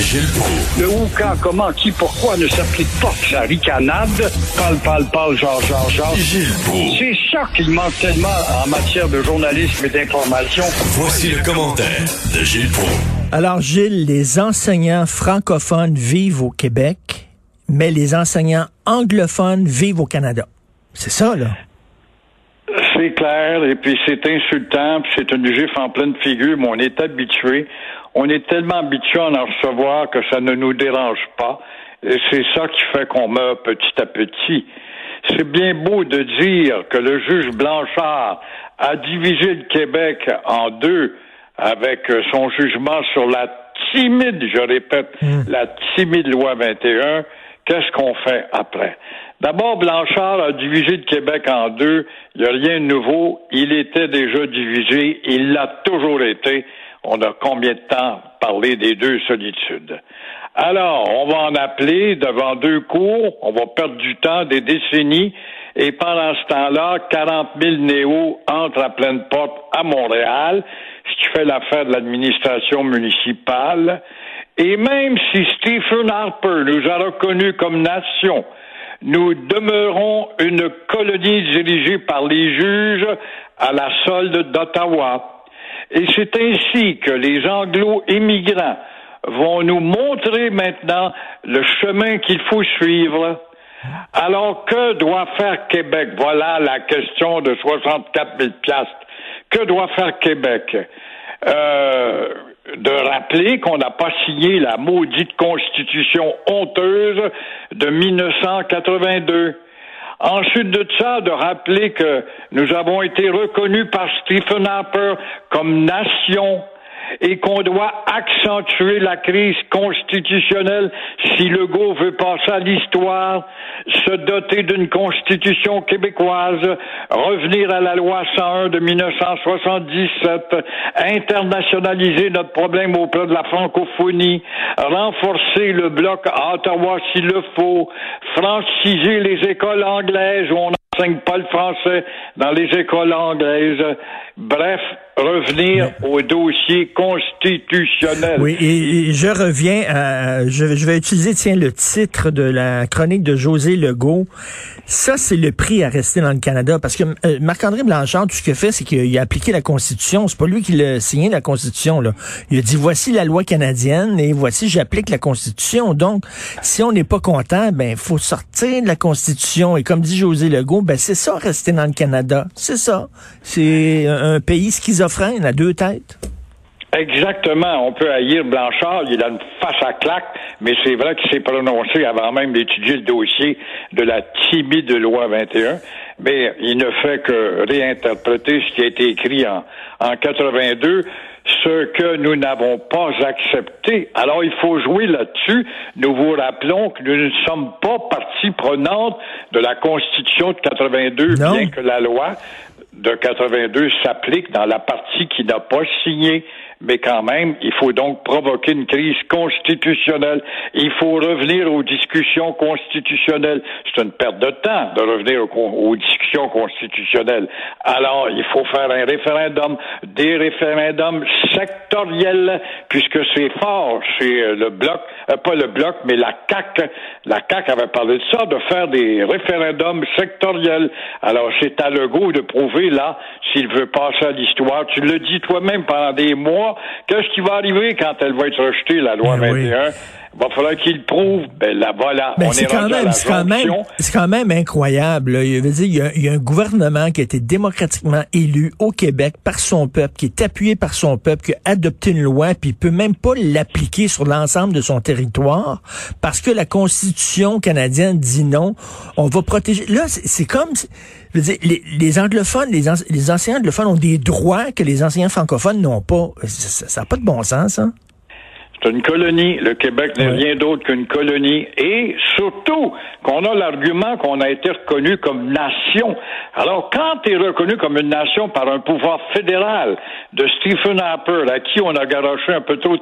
Gilles 0.00 0.28
Proulx. 0.36 0.80
Le 0.80 0.88
où, 0.88 1.08
quand, 1.16 1.34
comment, 1.40 1.72
qui, 1.72 1.90
pourquoi 1.92 2.36
ne 2.36 2.46
s'applique 2.48 2.88
pas 3.00 3.12
sa 3.30 3.40
ricanade? 3.42 4.08
Parle, 4.56 4.78
parle, 4.78 5.04
parle, 5.10 5.36
genre, 5.36 5.60
genre, 5.62 5.88
genre. 5.90 6.14
Gilles 6.16 6.52
Proulx. 6.64 6.98
C'est 6.98 7.16
ça 7.30 7.48
qu'il 7.54 7.70
manque 7.70 7.96
tellement 8.00 8.28
en 8.64 8.68
matière 8.68 9.08
de 9.08 9.22
journalisme 9.22 9.86
et 9.86 9.88
d'information. 9.88 10.64
Voici 10.98 11.30
le 11.30 11.42
commentaire 11.42 12.04
de 12.34 12.44
Gilles 12.44 12.70
Proulx. 12.70 12.92
Alors, 13.32 13.60
Gilles, 13.60 14.06
les 14.06 14.38
enseignants 14.38 15.06
francophones 15.06 15.94
vivent 15.94 16.42
au 16.42 16.50
Québec, 16.50 17.28
mais 17.68 17.90
les 17.90 18.14
enseignants 18.14 18.66
anglophones 18.86 19.66
vivent 19.66 20.00
au 20.00 20.06
Canada. 20.06 20.46
C'est 20.92 21.10
ça, 21.10 21.34
là? 21.34 21.48
C'est 22.96 23.12
clair, 23.14 23.64
et 23.64 23.74
puis 23.74 23.98
c'est 24.06 24.24
insultant, 24.26 25.00
puis 25.02 25.12
c'est 25.16 25.30
une 25.32 25.46
gifle 25.46 25.78
en 25.78 25.90
pleine 25.90 26.14
figure, 26.22 26.56
mais 26.56 26.68
on 26.68 26.78
est 26.78 27.00
habitué. 27.00 27.66
On 28.14 28.28
est 28.28 28.46
tellement 28.48 28.78
habitué 28.78 29.20
à 29.20 29.30
en 29.30 29.46
recevoir 29.46 30.10
que 30.10 30.20
ça 30.30 30.40
ne 30.40 30.52
nous 30.52 30.72
dérange 30.72 31.18
pas. 31.36 31.60
Et 32.02 32.16
c'est 32.30 32.44
ça 32.54 32.68
qui 32.68 32.82
fait 32.92 33.08
qu'on 33.08 33.28
meurt 33.28 33.64
petit 33.64 34.00
à 34.00 34.06
petit. 34.06 34.66
C'est 35.28 35.50
bien 35.50 35.74
beau 35.74 36.04
de 36.04 36.22
dire 36.40 36.84
que 36.90 36.98
le 36.98 37.18
juge 37.20 37.50
Blanchard 37.56 38.40
a 38.78 38.96
divisé 38.96 39.54
le 39.54 39.62
Québec 39.64 40.28
en 40.44 40.70
deux 40.70 41.16
avec 41.56 42.00
son 42.32 42.50
jugement 42.50 43.02
sur 43.12 43.26
la 43.26 43.48
timide, 43.92 44.42
je 44.54 44.60
répète, 44.60 45.16
la 45.48 45.66
timide 45.96 46.26
loi 46.28 46.54
21. 46.54 47.24
Qu'est-ce 47.64 47.90
qu'on 47.92 48.14
fait 48.14 48.44
après? 48.52 48.98
D'abord, 49.40 49.78
Blanchard 49.78 50.42
a 50.42 50.52
divisé 50.52 50.98
le 50.98 51.04
Québec 51.04 51.48
en 51.48 51.70
deux. 51.70 52.06
Il 52.34 52.42
n'y 52.42 52.48
a 52.48 52.52
rien 52.52 52.80
de 52.80 52.84
nouveau. 52.84 53.40
Il 53.52 53.72
était 53.72 54.08
déjà 54.08 54.46
divisé. 54.46 55.20
Il 55.24 55.52
l'a 55.52 55.82
toujours 55.84 56.20
été. 56.22 56.66
On 57.04 57.20
a 57.20 57.34
combien 57.38 57.74
de 57.74 57.80
temps 57.88 58.22
parlé 58.40 58.76
des 58.76 58.94
deux 58.94 59.20
solitudes? 59.28 60.00
Alors, 60.54 61.08
on 61.10 61.26
va 61.26 61.38
en 61.48 61.54
appeler 61.54 62.16
devant 62.16 62.54
deux 62.54 62.80
cours. 62.80 63.36
On 63.42 63.52
va 63.52 63.66
perdre 63.66 63.96
du 63.96 64.16
temps, 64.16 64.44
des 64.44 64.60
décennies. 64.60 65.34
Et 65.76 65.92
pendant 65.92 66.34
ce 66.34 66.46
temps-là, 66.46 66.98
40 67.10 67.48
000 67.60 67.76
néos 67.76 68.38
entrent 68.48 68.82
à 68.82 68.90
pleine 68.90 69.24
porte 69.28 69.64
à 69.76 69.82
Montréal, 69.82 70.62
ce 71.04 71.16
qui 71.16 71.32
fait 71.36 71.44
l'affaire 71.44 71.84
de 71.84 71.92
l'administration 71.92 72.84
municipale. 72.84 74.00
Et 74.56 74.76
même 74.76 75.18
si 75.32 75.44
Stephen 75.56 76.10
Harper 76.10 76.62
nous 76.64 76.88
a 76.88 76.98
reconnus 76.98 77.54
comme 77.58 77.82
nation, 77.82 78.44
nous 79.02 79.34
demeurons 79.34 80.28
une 80.38 80.70
colonie 80.88 81.42
dirigée 81.50 81.98
par 81.98 82.24
les 82.26 82.54
juges 82.54 83.08
à 83.58 83.72
la 83.72 83.90
solde 84.06 84.52
d'Ottawa. 84.52 85.43
Et 85.90 86.06
c'est 86.14 86.36
ainsi 86.36 86.98
que 86.98 87.12
les 87.12 87.46
anglo-immigrants 87.46 88.78
vont 89.26 89.62
nous 89.62 89.80
montrer 89.80 90.50
maintenant 90.50 91.12
le 91.44 91.62
chemin 91.80 92.18
qu'il 92.18 92.40
faut 92.42 92.62
suivre. 92.78 93.40
Alors 94.12 94.64
que 94.64 94.94
doit 94.94 95.26
faire 95.38 95.68
Québec? 95.68 96.10
Voilà 96.16 96.58
la 96.58 96.80
question 96.80 97.40
de 97.40 97.54
64 97.54 98.40
000 98.40 98.52
piastres. 98.62 98.92
Que 99.50 99.64
doit 99.64 99.88
faire 99.88 100.18
Québec? 100.18 100.76
Euh, 101.46 102.28
de 102.76 102.90
rappeler 102.90 103.60
qu'on 103.60 103.76
n'a 103.76 103.90
pas 103.90 104.10
signé 104.24 104.58
la 104.58 104.78
maudite 104.78 105.36
constitution 105.36 106.34
honteuse 106.48 107.30
de 107.72 107.90
1982. 107.90 109.60
Ensuite 110.24 110.70
de 110.70 110.86
ça, 110.98 111.20
de 111.20 111.30
rappeler 111.30 111.92
que 111.92 112.24
nous 112.50 112.72
avons 112.72 113.02
été 113.02 113.28
reconnus 113.28 113.90
par 113.92 114.08
Stephen 114.22 114.66
Harper 114.66 115.16
comme 115.50 115.84
nation 115.84 116.64
et 117.20 117.38
qu'on 117.38 117.62
doit 117.62 118.04
accentuer 118.06 118.98
la 119.00 119.16
crise 119.16 119.56
constitutionnelle. 119.70 120.90
Si 121.36 121.48
Legault 121.48 121.94
veut 121.94 122.12
passer 122.16 122.52
à 122.52 122.58
l'histoire, 122.58 123.46
se 124.06 124.16
doter 124.16 124.62
d'une 124.62 124.88
constitution 124.88 125.82
québécoise, 125.82 126.60
revenir 127.10 127.72
à 127.72 127.80
la 127.80 127.94
loi 127.94 128.22
101 128.36 128.68
de 128.68 128.78
1977, 128.78 130.56
internationaliser 130.96 132.30
notre 132.30 132.52
problème 132.52 132.96
auprès 132.96 133.26
de 133.26 133.34
la 133.34 133.44
francophonie, 133.44 134.42
renforcer 134.78 135.72
le 135.72 135.88
bloc 135.90 136.26
à 136.26 136.54
Ottawa 136.54 136.98
s'il 137.12 137.26
le 137.26 137.42
faut, 137.58 137.88
franciser 138.36 139.20
les 139.20 139.50
écoles 139.50 139.84
anglaises 139.84 140.50
où 140.50 140.56
on 140.56 140.72
n'enseigne 140.94 141.18
pas 141.24 141.38
le 141.38 141.44
français 141.44 142.04
dans 142.36 142.50
les 142.52 142.68
écoles 142.78 143.12
anglaises. 143.12 143.96
Bref, 144.36 144.80
revenir 145.16 145.92
au 146.02 146.20
dossier 146.22 146.88
constitutionnel. 146.88 148.40
Oui, 148.40 148.56
et, 148.60 149.08
et 149.08 149.12
je 149.12 149.28
reviens 149.28 149.82
à, 149.88 150.48
je, 150.48 150.74
je, 150.74 150.86
vais 150.86 150.96
utiliser, 150.96 151.34
tiens, 151.34 151.54
le 151.54 151.72
titre 151.72 152.30
de 152.30 152.42
la 152.42 152.88
chronique 152.88 153.22
de 153.22 153.36
José 153.36 153.76
Legault. 153.76 154.26
Ça, 154.86 155.16
c'est 155.16 155.36
le 155.36 155.52
prix 155.52 155.84
à 155.84 155.88
rester 155.88 156.20
dans 156.20 156.32
le 156.32 156.40
Canada, 156.40 156.78
parce 156.80 156.96
que 156.96 157.04
euh, 157.04 157.38
Marc-André 157.40 157.84
Blanchard, 157.84 158.26
tout 158.26 158.34
ce 158.34 158.42
qu'il 158.42 158.54
fait, 158.56 158.72
c'est 158.72 158.84
qu'il 158.84 159.16
a 159.16 159.22
appliqué 159.22 159.52
la 159.52 159.62
Constitution. 159.62 160.26
C'est 160.26 160.38
pas 160.38 160.46
lui 160.46 160.62
qui 160.62 160.72
l'a 160.72 160.98
signé, 160.98 161.28
la 161.28 161.40
Constitution, 161.40 162.00
là. 162.00 162.12
Il 162.50 162.58
a 162.58 162.62
dit, 162.62 162.76
voici 162.76 163.12
la 163.12 163.24
loi 163.24 163.44
canadienne, 163.44 164.18
et 164.18 164.32
voici, 164.32 164.68
j'applique 164.68 165.10
la 165.10 165.18
Constitution. 165.18 165.94
Donc, 165.94 166.24
si 166.60 166.82
on 166.82 166.90
n'est 166.90 167.04
pas 167.04 167.20
content, 167.20 167.70
ben, 167.72 167.96
faut 167.96 168.18
sortir 168.18 168.82
de 168.82 168.88
la 168.88 168.96
Constitution. 168.96 169.76
Et 169.76 169.84
comme 169.84 170.00
dit 170.00 170.16
José 170.16 170.48
Legault, 170.48 170.82
ben, 170.84 170.96
c'est 170.96 171.14
ça, 171.14 171.36
rester 171.36 171.72
dans 171.72 171.86
le 171.86 171.92
Canada. 171.92 172.46
C'est 172.54 172.76
ça. 172.76 173.08
C'est 173.42 174.06
un 174.06 174.40
pays 174.40 174.70
schizophrène 174.70 175.44
à 175.44 175.52
deux 175.52 175.74
têtes. 175.74 176.18
Exactement. 176.96 177.88
On 177.88 177.92
peut 177.92 178.10
haïr 178.10 178.44
Blanchard, 178.44 179.04
il 179.10 179.22
a 179.22 179.28
une 179.28 179.40
face 179.60 179.82
à 179.84 179.94
claque, 179.94 180.26
mais 180.60 180.74
c'est 180.84 180.94
vrai 180.94 181.16
qu'il 181.16 181.28
s'est 181.30 181.40
prononcé 181.40 182.04
avant 182.04 182.30
même 182.30 182.52
d'étudier 182.52 182.96
le 182.96 183.02
dossier 183.02 183.58
de 183.92 184.02
la 184.04 184.22
timide 184.50 184.92
loi 184.92 185.26
21. 185.26 185.78
Mais 186.20 186.54
il 186.60 186.76
ne 186.76 186.90
fait 187.02 187.22
que 187.24 187.68
réinterpréter 187.68 188.62
ce 188.68 188.74
qui 188.74 188.82
a 188.82 188.86
été 188.86 189.08
écrit 189.08 189.44
en, 189.44 189.64
en 189.98 190.16
82, 190.16 191.02
ce 191.44 191.84
que 191.92 192.16
nous 192.16 192.36
n'avons 192.36 192.78
pas 192.78 193.10
accepté. 193.26 194.08
Alors 194.14 194.42
il 194.42 194.52
faut 194.60 194.80
jouer 194.80 195.06
là-dessus. 195.06 195.66
Nous 195.96 196.14
vous 196.14 196.32
rappelons 196.32 196.90
que 196.90 197.02
nous 197.02 197.16
ne 197.16 197.30
sommes 197.46 197.72
pas 197.80 197.98
partie 198.10 198.50
prenante 198.52 199.18
de 199.52 199.60
la 199.60 199.74
Constitution 199.74 200.52
de 200.52 200.58
82, 200.60 201.34
Non. 201.36 201.52
bien 201.52 201.66
que 201.68 201.80
la 201.80 202.00
loi 202.00 202.30
de 202.94 203.10
82 203.10 203.90
s'applique 204.02 204.50
dans 204.52 204.64
la 204.66 204.78
partie 204.78 205.28
qui 205.28 205.44
n'a 205.44 205.60
pas 205.60 205.82
signé. 206.02 206.44
Mais 206.86 206.98
quand 206.98 207.22
même, 207.22 207.56
il 207.62 207.72
faut 207.74 207.92
donc 207.92 208.24
provoquer 208.24 208.72
une 208.72 208.86
crise 208.86 209.16
constitutionnelle. 209.28 210.42
Il 210.74 210.90
faut 210.92 211.14
revenir 211.14 211.72
aux 211.72 211.82
discussions 211.82 212.52
constitutionnelles. 212.52 213.62
C'est 213.86 214.02
une 214.02 214.12
perte 214.12 214.38
de 214.38 214.50
temps 214.50 214.92
de 214.94 215.02
revenir 215.02 215.46
aux, 215.56 215.96
discussions 215.96 216.48
constitutionnelles. 216.48 217.48
Alors, 217.84 218.28
il 218.30 218.44
faut 218.52 218.64
faire 218.66 218.90
un 218.90 219.04
référendum, 219.04 219.76
des 220.02 220.36
référendums 220.36 221.24
sectoriels, 221.54 222.60
puisque 222.88 223.18
c'est 223.34 223.50
fort 223.60 224.00
chez 224.18 224.42
euh, 224.42 224.56
le 224.56 224.70
bloc, 224.70 225.00
euh, 225.30 225.36
pas 225.36 225.54
le 225.54 225.68
bloc, 225.68 225.96
mais 226.04 226.16
la 226.16 226.32
CAC. 226.46 226.90
La 227.24 227.40
CAC 227.40 227.70
avait 227.70 227.86
parlé 227.86 228.18
de 228.18 228.24
ça, 228.32 228.46
de 228.46 228.58
faire 228.68 228.88
des 228.88 229.24
référendums 229.24 230.04
sectoriels. 230.18 230.90
Alors, 231.22 231.50
c'est 231.60 231.80
à 231.80 231.90
Legault 231.90 232.32
de 232.32 232.40
prouver 232.40 232.90
là 232.90 233.18
s'il 233.52 233.68
veut 233.68 233.86
passer 233.86 234.26
à 234.26 234.32
l'histoire. 234.32 234.86
Tu 234.86 235.00
le 235.00 235.18
dis 235.18 235.40
toi-même 235.40 235.84
pendant 235.84 236.12
des 236.12 236.34
mois. 236.34 236.73
Qu'est-ce 237.06 237.28
qui 237.34 237.40
va 237.40 237.54
arriver 237.54 237.94
quand 237.94 238.14
elle 238.20 238.34
va 238.34 238.46
être 238.46 238.62
rejetée, 238.62 239.00
la 239.00 239.16
loi 239.16 239.36
Ben 239.36 239.52
oui. 239.52 239.70
21? 240.38 240.48
va 240.48 240.54
falloir 240.54 240.76
qu'il 240.76 241.04
prouve. 241.04 241.42
Ben 241.58 241.76
là, 241.76 241.92
voilà. 241.96 242.34
Ben, 242.38 242.52
c'est 242.52 242.66
quand, 242.66 242.88
même, 242.88 243.12
c'est 243.12 243.26
quand 243.26 243.44
même, 243.44 243.70
c'est 243.98 244.12
quand 244.12 244.28
même 244.28 244.50
incroyable. 244.50 245.38
Il, 245.44 245.62
veut 245.62 245.70
dire, 245.70 245.84
il, 245.84 245.94
y 245.94 246.00
a, 246.00 246.14
il 246.14 246.22
y 246.22 246.28
a 246.28 246.32
un 246.32 246.38
gouvernement 246.38 247.10
qui 247.10 247.20
a 247.20 247.24
été 247.24 247.40
démocratiquement 247.40 248.22
élu 248.32 248.72
au 248.78 248.90
Québec 248.90 249.34
par 249.42 249.58
son 249.58 249.88
peuple, 249.88 250.14
qui 250.16 250.26
est 250.26 250.42
appuyé 250.42 250.76
par 250.76 250.94
son 250.94 251.18
peuple, 251.18 251.44
qui 251.44 251.54
a 251.54 251.58
adopté 251.64 252.10
une 252.10 252.22
loi, 252.22 252.54
puis 252.54 252.70
il 252.70 252.74
peut 252.74 252.90
même 252.90 253.14
pas 253.14 253.34
l'appliquer 253.36 254.08
sur 254.08 254.24
l'ensemble 254.24 254.72
de 254.72 254.80
son 254.80 255.00
territoire 255.00 255.82
parce 256.20 256.40
que 256.40 256.50
la 256.50 256.64
Constitution 256.64 257.60
canadienne 257.60 258.18
dit 258.18 258.44
non. 258.44 258.74
On 259.16 259.28
va 259.28 259.42
protéger. 259.42 259.86
Là, 259.86 260.04
c'est 260.08 260.44
comme, 260.44 260.70
je 261.32 261.38
veux 261.38 261.44
dire, 261.44 261.56
les, 261.62 261.82
les 261.98 262.18
anglophones, 262.18 262.70
les, 262.70 262.84
les 263.10 263.30
anciens 263.30 263.58
anglophones 263.58 263.86
ont 263.86 263.94
des 263.94 264.18
droits 264.18 264.72
que 264.72 264.82
les 264.82 265.02
anciens 265.02 265.28
francophones 265.28 265.80
n'ont 265.80 266.00
pas. 266.00 266.30
Ça 266.44 267.02
n'a 267.02 267.06
pas 267.06 267.16
de 267.16 267.24
bon 267.24 267.42
sens, 267.42 267.78
hein? 267.78 267.92
C'est 268.82 268.90
une 268.90 269.02
colonie. 269.02 269.56
Le 269.56 269.74
Québec 269.74 270.12
n'est 270.18 270.28
rien 270.28 270.56
d'autre 270.56 270.84
qu'une 270.84 271.06
colonie. 271.06 271.66
Et 271.76 272.16
surtout 272.36 272.92
qu'on 273.22 273.44
a 273.44 273.54
l'argument 273.54 274.16
qu'on 274.18 274.40
a 274.40 274.50
été 274.50 274.70
reconnu 274.70 275.16
comme 275.18 275.52
nation. 275.52 276.16
Alors, 276.54 276.90
quand 276.90 277.18
tu 277.24 277.32
es 277.32 277.36
reconnu 277.36 277.76
comme 277.76 277.96
une 277.96 278.10
nation 278.10 278.48
par 278.48 278.68
un 278.68 278.80
pouvoir 278.80 279.20
fédéral 279.34 279.96
de 280.32 280.46
Stephen 280.58 281.00
Harper, 281.00 281.44
à 281.50 281.60
qui 281.60 281.80
on 281.80 281.90
a 281.90 282.04
garoché 282.06 282.52
un 282.52 282.60
peu 282.60 282.76
trop 282.78 282.96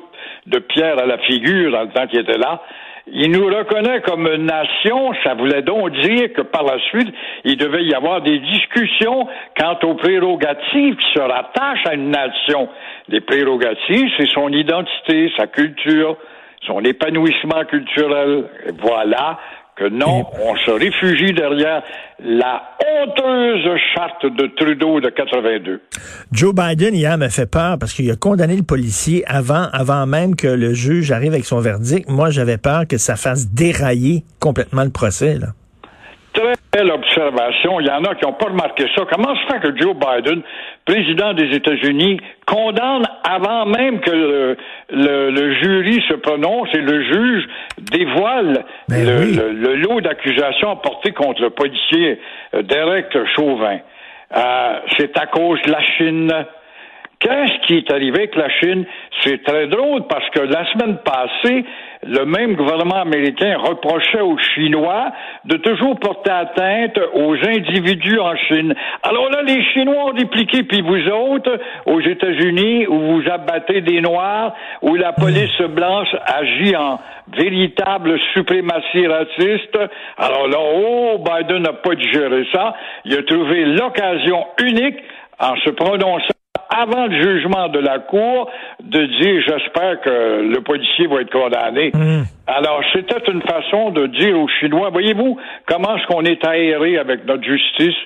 de 0.47 0.59
pierre 0.59 0.99
à 0.99 1.07
la 1.07 1.19
figure 1.19 1.73
dans 1.73 1.83
le 1.83 1.89
temps 1.89 2.07
qu'il 2.07 2.21
était 2.21 2.39
là, 2.39 2.63
il 3.07 3.33
nous 3.33 3.47
reconnaît 3.47 4.01
comme 4.03 4.33
nation, 4.37 5.13
ça 5.25 5.35
voulait 5.35 5.63
donc 5.63 5.91
dire 6.01 6.33
que 6.33 6.43
par 6.43 6.63
la 6.63 6.79
suite, 6.91 7.13
il 7.45 7.57
devait 7.57 7.85
y 7.85 7.95
avoir 7.95 8.23
des 8.23 8.39
discussions 8.39 9.27
quant 9.59 9.79
aux 9.83 9.95
prérogatives 9.95 10.97
qui 10.97 11.13
se 11.13 11.21
rattachent 11.21 11.87
à 11.87 11.95
une 11.95 12.11
nation. 12.11 12.69
Les 13.09 13.21
prérogatives, 13.21 14.09
c'est 14.17 14.31
son 14.31 14.49
identité, 14.51 15.33
sa 15.37 15.49
culture, 15.49 16.17
son 16.67 16.81
épanouissement 16.85 17.65
culturel. 17.65 18.45
voilà 18.81 19.39
que 19.77 19.89
non, 19.89 20.27
on 20.41 20.57
se 20.57 20.71
réfugie 20.71 21.33
derrière 21.33 21.83
la 22.23 22.63
honteuse 22.85 23.79
charte 23.95 24.27
de 24.27 24.47
Trudeau 24.57 25.01
de 25.01 25.09
82. 25.09 25.81
Joe 26.31 26.55
Biden, 26.55 26.95
hier, 26.95 27.17
m'a 27.17 27.31
fait 27.31 27.51
peur 27.51 27.79
parce 27.79 27.93
qu'il 27.95 28.11
a 28.11 28.17
condamné 28.17 28.57
le 28.57 28.63
policier 28.63 29.25
avant, 29.27 29.69
avant 29.73 30.07
même 30.07 30.37
que 30.37 30.49
le 30.49 30.75
juge 30.75 31.11
arrive 31.11 31.33
avec 31.33 31.45
son 31.45 31.61
verdict. 31.61 32.09
Moi, 32.09 32.31
j'avais 32.31 32.59
peur 32.59 32.87
que 32.89 32.99
ça 32.99 33.17
fasse 33.17 33.49
dérailler 33.49 34.25
complètement 34.41 34.85
le 34.85 34.91
procès, 34.91 35.39
là. 35.39 35.49
Très 36.33 36.55
belle 36.73 36.91
observation. 36.91 37.79
Il 37.81 37.87
y 37.87 37.91
en 37.91 38.05
a 38.05 38.15
qui 38.15 38.25
n'ont 38.25 38.33
pas 38.33 38.47
remarqué 38.49 38.87
ça. 38.97 39.05
Comment 39.13 39.35
se 39.37 39.53
fait 39.53 39.61
que 39.61 39.77
Joe 39.79 39.95
Biden, 39.95 40.41
président 40.87 41.35
des 41.35 41.55
États-Unis, 41.55 42.21
condamne 42.47 43.07
avant 43.23 43.67
même 43.67 44.01
que 44.01 44.57
le, 44.91 45.55
jury 45.63 46.03
se 46.09 46.15
prononce 46.15 46.69
et 46.73 46.81
le 46.81 47.03
juge 47.05 47.45
dévoile 47.93 48.65
ben 48.89 49.07
le, 49.07 49.75
lot 49.77 50.01
d'accusations 50.01 50.77
portées 50.77 51.13
contre 51.13 51.43
le 51.43 51.51
policier 51.51 52.21
euh, 52.55 52.63
Derek 52.63 53.17
Chauvin? 53.35 53.79
Euh, 54.35 54.79
c'est 54.97 55.17
à 55.19 55.27
cause 55.27 55.61
de 55.63 55.71
la 55.71 55.83
Chine. 55.83 56.33
Qu'est-ce 57.21 57.67
qui 57.67 57.77
est 57.77 57.93
arrivé 57.93 58.19
avec 58.19 58.35
la 58.35 58.49
Chine? 58.49 58.85
C'est 59.23 59.45
très 59.45 59.69
drôle 59.69 60.07
parce 60.09 60.29
que 60.31 60.41
la 60.41 60.65
semaine 60.73 60.99
passée, 61.05 61.65
le 62.05 62.25
même 62.25 62.55
gouvernement 62.55 63.01
américain 63.01 63.57
reprochait 63.59 64.21
aux 64.21 64.37
Chinois 64.39 65.13
de 65.45 65.57
toujours 65.59 65.99
porter 66.01 66.33
atteinte 66.33 66.99
aux 67.15 67.35
individus 67.35 68.19
en 68.19 68.37
Chine. 68.49 68.75
Alors 69.03 69.31
là, 69.31 69.43
les 69.43 69.63
Chinois 69.73 70.07
ont 70.07 70.13
dépliqué, 70.13 70.65
puis 70.65 70.83
vous 70.83 71.09
autres, 71.09 71.59
aux 71.87 72.01
États-Unis, 72.01 72.87
où 72.89 72.99
vous 72.99 73.23
abattez 73.31 73.83
des 73.83 74.01
Noirs, 74.01 74.53
où 74.83 74.97
la 74.97 75.13
police 75.13 75.61
blanche 75.71 76.15
agit 76.27 76.75
en 76.75 76.99
véritable 77.37 78.19
suprématie 78.35 79.07
raciste. 79.07 79.79
Alors 80.19 80.49
là, 80.49 80.59
oh, 80.59 81.19
Biden 81.19 81.63
n'a 81.63 81.73
pas 81.73 81.95
digéré 81.95 82.45
ça. 82.53 82.75
Il 83.05 83.17
a 83.17 83.23
trouvé 83.23 83.65
l'occasion 83.65 84.45
unique 84.61 84.99
en 85.39 85.57
se 85.57 85.71
prononçant 85.71 86.32
avant 86.75 87.07
le 87.07 87.23
jugement 87.23 87.69
de 87.69 87.79
la 87.79 87.99
Cour, 87.99 88.51
de 88.83 89.07
dire 89.21 89.43
j'espère 89.47 90.01
que 90.01 90.43
le 90.43 90.61
policier 90.63 91.07
va 91.07 91.21
être 91.21 91.33
condamné. 91.33 91.91
Hmm. 91.93 92.25
Alors, 92.47 92.83
c'était 92.93 93.31
une 93.31 93.43
façon 93.43 93.91
de 93.91 94.07
dire 94.07 94.39
aux 94.39 94.49
Chinois, 94.61 94.91
voyez-vous, 94.91 95.39
comment 95.67 95.97
est-ce 95.97 96.07
qu'on 96.07 96.25
est 96.25 96.45
aéré 96.47 96.99
avec 96.99 97.27
notre 97.27 97.45
justice? 97.45 97.97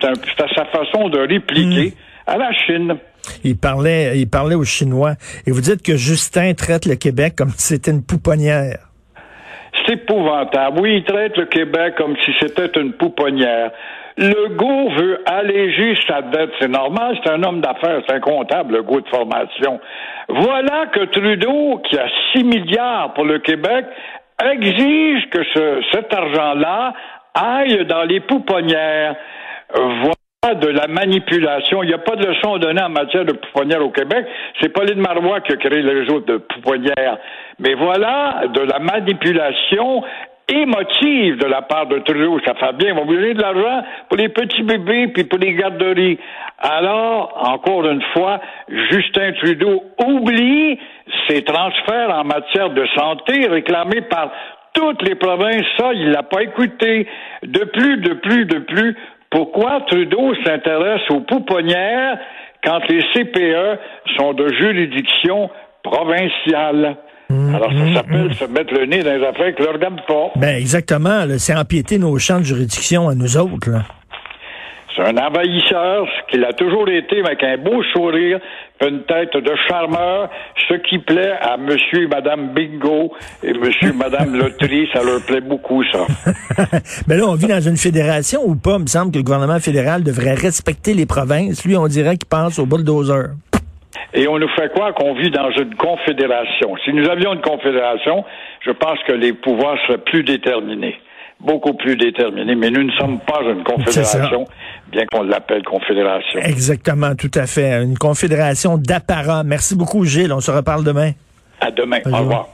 C'est 0.00 0.54
sa 0.54 0.64
façon 0.66 1.08
de 1.08 1.20
répliquer 1.20 1.90
hmm. 1.90 2.30
à 2.30 2.36
la 2.36 2.52
Chine. 2.52 2.96
Il 3.42 3.56
parlait, 3.56 4.18
il 4.18 4.28
parlait 4.28 4.54
aux 4.54 4.64
Chinois. 4.64 5.12
Et 5.46 5.50
vous 5.50 5.60
dites 5.60 5.82
que 5.82 5.96
Justin 5.96 6.52
traite 6.54 6.86
le 6.86 6.96
Québec 6.96 7.34
comme 7.36 7.50
si 7.50 7.74
c'était 7.74 7.90
une 7.90 8.04
pouponnière. 8.04 8.78
C'est 9.86 9.94
épouvantable. 9.94 10.80
Oui, 10.80 10.96
il 10.98 11.04
traite 11.04 11.36
le 11.36 11.46
Québec 11.46 11.94
comme 11.96 12.16
si 12.24 12.32
c'était 12.40 12.80
une 12.80 12.92
pouponnière. 12.92 13.70
Legault 14.16 14.90
veut 14.90 15.22
alléger 15.26 15.96
sa 16.06 16.22
dette. 16.22 16.50
C'est 16.60 16.68
normal, 16.68 17.18
c'est 17.22 17.32
un 17.32 17.42
homme 17.42 17.60
d'affaires, 17.60 18.00
c'est 18.06 18.14
un 18.14 18.20
comptable, 18.20 18.76
Legault 18.76 19.00
de 19.00 19.08
formation. 19.08 19.80
Voilà 20.28 20.86
que 20.86 21.04
Trudeau, 21.06 21.78
qui 21.88 21.98
a 21.98 22.06
6 22.32 22.44
milliards 22.44 23.14
pour 23.14 23.24
le 23.24 23.40
Québec, 23.40 23.86
exige 24.42 25.28
que 25.30 25.42
ce, 25.54 25.82
cet 25.92 26.14
argent-là 26.14 26.92
aille 27.34 27.84
dans 27.86 28.04
les 28.04 28.20
pouponnières. 28.20 29.16
Voilà 29.74 30.14
de 30.52 30.68
la 30.68 30.86
manipulation. 30.86 31.82
Il 31.82 31.88
n'y 31.88 31.94
a 31.94 31.98
pas 31.98 32.16
de 32.16 32.26
leçon 32.26 32.58
donnée 32.58 32.82
en 32.82 32.90
matière 32.90 33.24
de 33.24 33.32
pouponnières 33.32 33.82
au 33.82 33.90
Québec. 33.90 34.26
C'est 34.60 34.68
Pauline 34.68 35.00
Marois 35.00 35.40
qui 35.40 35.52
a 35.52 35.56
créé 35.56 35.80
le 35.80 36.00
réseau 36.00 36.20
de 36.20 36.36
pouponnières. 36.36 37.16
Mais 37.58 37.74
voilà 37.74 38.42
de 38.52 38.60
la 38.60 38.78
manipulation 38.78 40.02
émotive 40.48 41.38
de 41.38 41.46
la 41.46 41.62
part 41.62 41.86
de 41.86 41.98
Trudeau. 42.00 42.38
Ça 42.44 42.54
fait 42.54 42.76
bien. 42.76 42.90
Ils 42.90 42.94
vont 42.94 43.06
vous 43.06 43.14
donner 43.14 43.34
de 43.34 43.40
l'argent 43.40 43.84
pour 44.08 44.18
les 44.18 44.28
petits 44.28 44.62
bébés 44.62 45.08
puis 45.08 45.24
pour 45.24 45.38
les 45.38 45.54
garderies. 45.54 46.18
Alors, 46.58 47.32
encore 47.48 47.86
une 47.86 48.02
fois, 48.12 48.40
Justin 48.68 49.32
Trudeau 49.32 49.82
oublie 50.06 50.78
ses 51.28 51.42
transferts 51.42 52.10
en 52.10 52.24
matière 52.24 52.70
de 52.70 52.86
santé 52.96 53.46
réclamés 53.48 54.02
par 54.02 54.30
toutes 54.72 55.02
les 55.02 55.14
provinces. 55.14 55.66
Ça, 55.78 55.92
il 55.92 56.10
l'a 56.10 56.22
pas 56.22 56.42
écouté. 56.42 57.06
De 57.42 57.64
plus, 57.64 57.98
de 57.98 58.14
plus, 58.14 58.44
de 58.44 58.58
plus, 58.58 58.96
pourquoi 59.30 59.80
Trudeau 59.88 60.34
s'intéresse 60.44 61.02
aux 61.10 61.20
pouponnières 61.20 62.18
quand 62.62 62.80
les 62.88 63.02
CPE 63.12 63.78
sont 64.16 64.32
de 64.32 64.48
juridiction 64.54 65.50
provinciale? 65.82 66.96
Mm, 67.54 67.62
Alors, 67.62 67.72
ça 67.72 67.84
mm, 67.84 67.94
s'appelle 67.94 68.26
mm. 68.26 68.32
se 68.34 68.44
mettre 68.44 68.74
le 68.74 68.86
nez 68.86 69.02
dans 69.02 69.14
les 69.14 69.24
affaires 69.24 69.54
que 69.54 69.62
leur 69.62 69.74
regarde 69.74 70.00
pas. 70.06 70.30
Ben, 70.36 70.56
exactement. 70.56 71.24
C'est 71.38 71.54
empiéter 71.54 71.98
nos 71.98 72.18
champs 72.18 72.38
de 72.38 72.44
juridiction 72.44 73.08
à 73.08 73.14
nous 73.14 73.36
autres. 73.36 73.70
C'est 74.96 75.02
un 75.02 75.16
envahisseur, 75.16 76.06
ce 76.06 76.30
qu'il 76.30 76.44
a 76.44 76.52
toujours 76.52 76.88
été, 76.88 77.18
avec 77.18 77.42
un 77.42 77.56
beau 77.56 77.82
sourire, 77.92 78.38
une 78.80 79.02
tête 79.02 79.36
de 79.36 79.52
charmeur, 79.68 80.30
ce 80.68 80.74
qui 80.74 80.98
plaît 80.98 81.32
à 81.40 81.56
monsieur 81.56 82.04
et 82.04 82.06
madame 82.06 82.54
Bingo 82.54 83.12
et 83.42 83.54
monsieur 83.54 83.88
et 83.88 83.92
madame 83.92 84.34
Loterie, 84.38 84.88
ça 84.92 85.02
leur 85.02 85.20
plaît 85.22 85.40
beaucoup, 85.40 85.82
ça. 85.84 86.06
ben 87.08 87.18
là, 87.18 87.24
on 87.26 87.34
vit 87.34 87.48
dans 87.48 87.60
une 87.60 87.76
fédération 87.76 88.42
ou 88.44 88.54
pas? 88.54 88.76
Il 88.76 88.82
me 88.82 88.86
semble 88.86 89.10
que 89.10 89.16
le 89.16 89.24
gouvernement 89.24 89.58
fédéral 89.58 90.04
devrait 90.04 90.34
respecter 90.34 90.94
les 90.94 91.06
provinces. 91.06 91.64
Lui, 91.64 91.76
on 91.76 91.88
dirait 91.88 92.16
qu'il 92.16 92.28
pense 92.28 92.60
au 92.60 92.66
bulldozer 92.66 93.30
et 94.14 94.28
on 94.28 94.38
nous 94.38 94.48
fait 94.56 94.72
croire 94.72 94.94
qu'on 94.94 95.14
vit 95.14 95.30
dans 95.30 95.50
une 95.50 95.74
confédération. 95.74 96.74
Si 96.84 96.92
nous 96.92 97.08
avions 97.08 97.34
une 97.34 97.42
confédération, 97.42 98.24
je 98.60 98.70
pense 98.70 98.98
que 99.06 99.12
les 99.12 99.32
pouvoirs 99.32 99.76
seraient 99.86 99.98
plus 99.98 100.22
déterminés 100.22 100.96
beaucoup 101.40 101.74
plus 101.74 101.96
déterminés, 101.96 102.54
mais 102.54 102.70
nous 102.70 102.84
ne 102.84 102.92
sommes 102.92 103.20
pas 103.20 103.40
une 103.42 103.62
confédération, 103.64 104.46
bien 104.90 105.04
qu'on 105.06 105.24
l'appelle 105.24 105.62
confédération. 105.62 106.40
Exactement, 106.40 107.14
tout 107.14 107.30
à 107.34 107.46
fait. 107.46 107.82
Une 107.82 107.98
confédération 107.98 108.78
d'apparat. 108.78 109.44
Merci 109.44 109.76
beaucoup, 109.76 110.04
Gilles. 110.04 110.32
On 110.32 110.40
se 110.40 110.50
reparle 110.50 110.84
demain. 110.84 111.10
À 111.60 111.70
demain. 111.70 111.98
Au 112.06 112.16
revoir. 112.16 112.48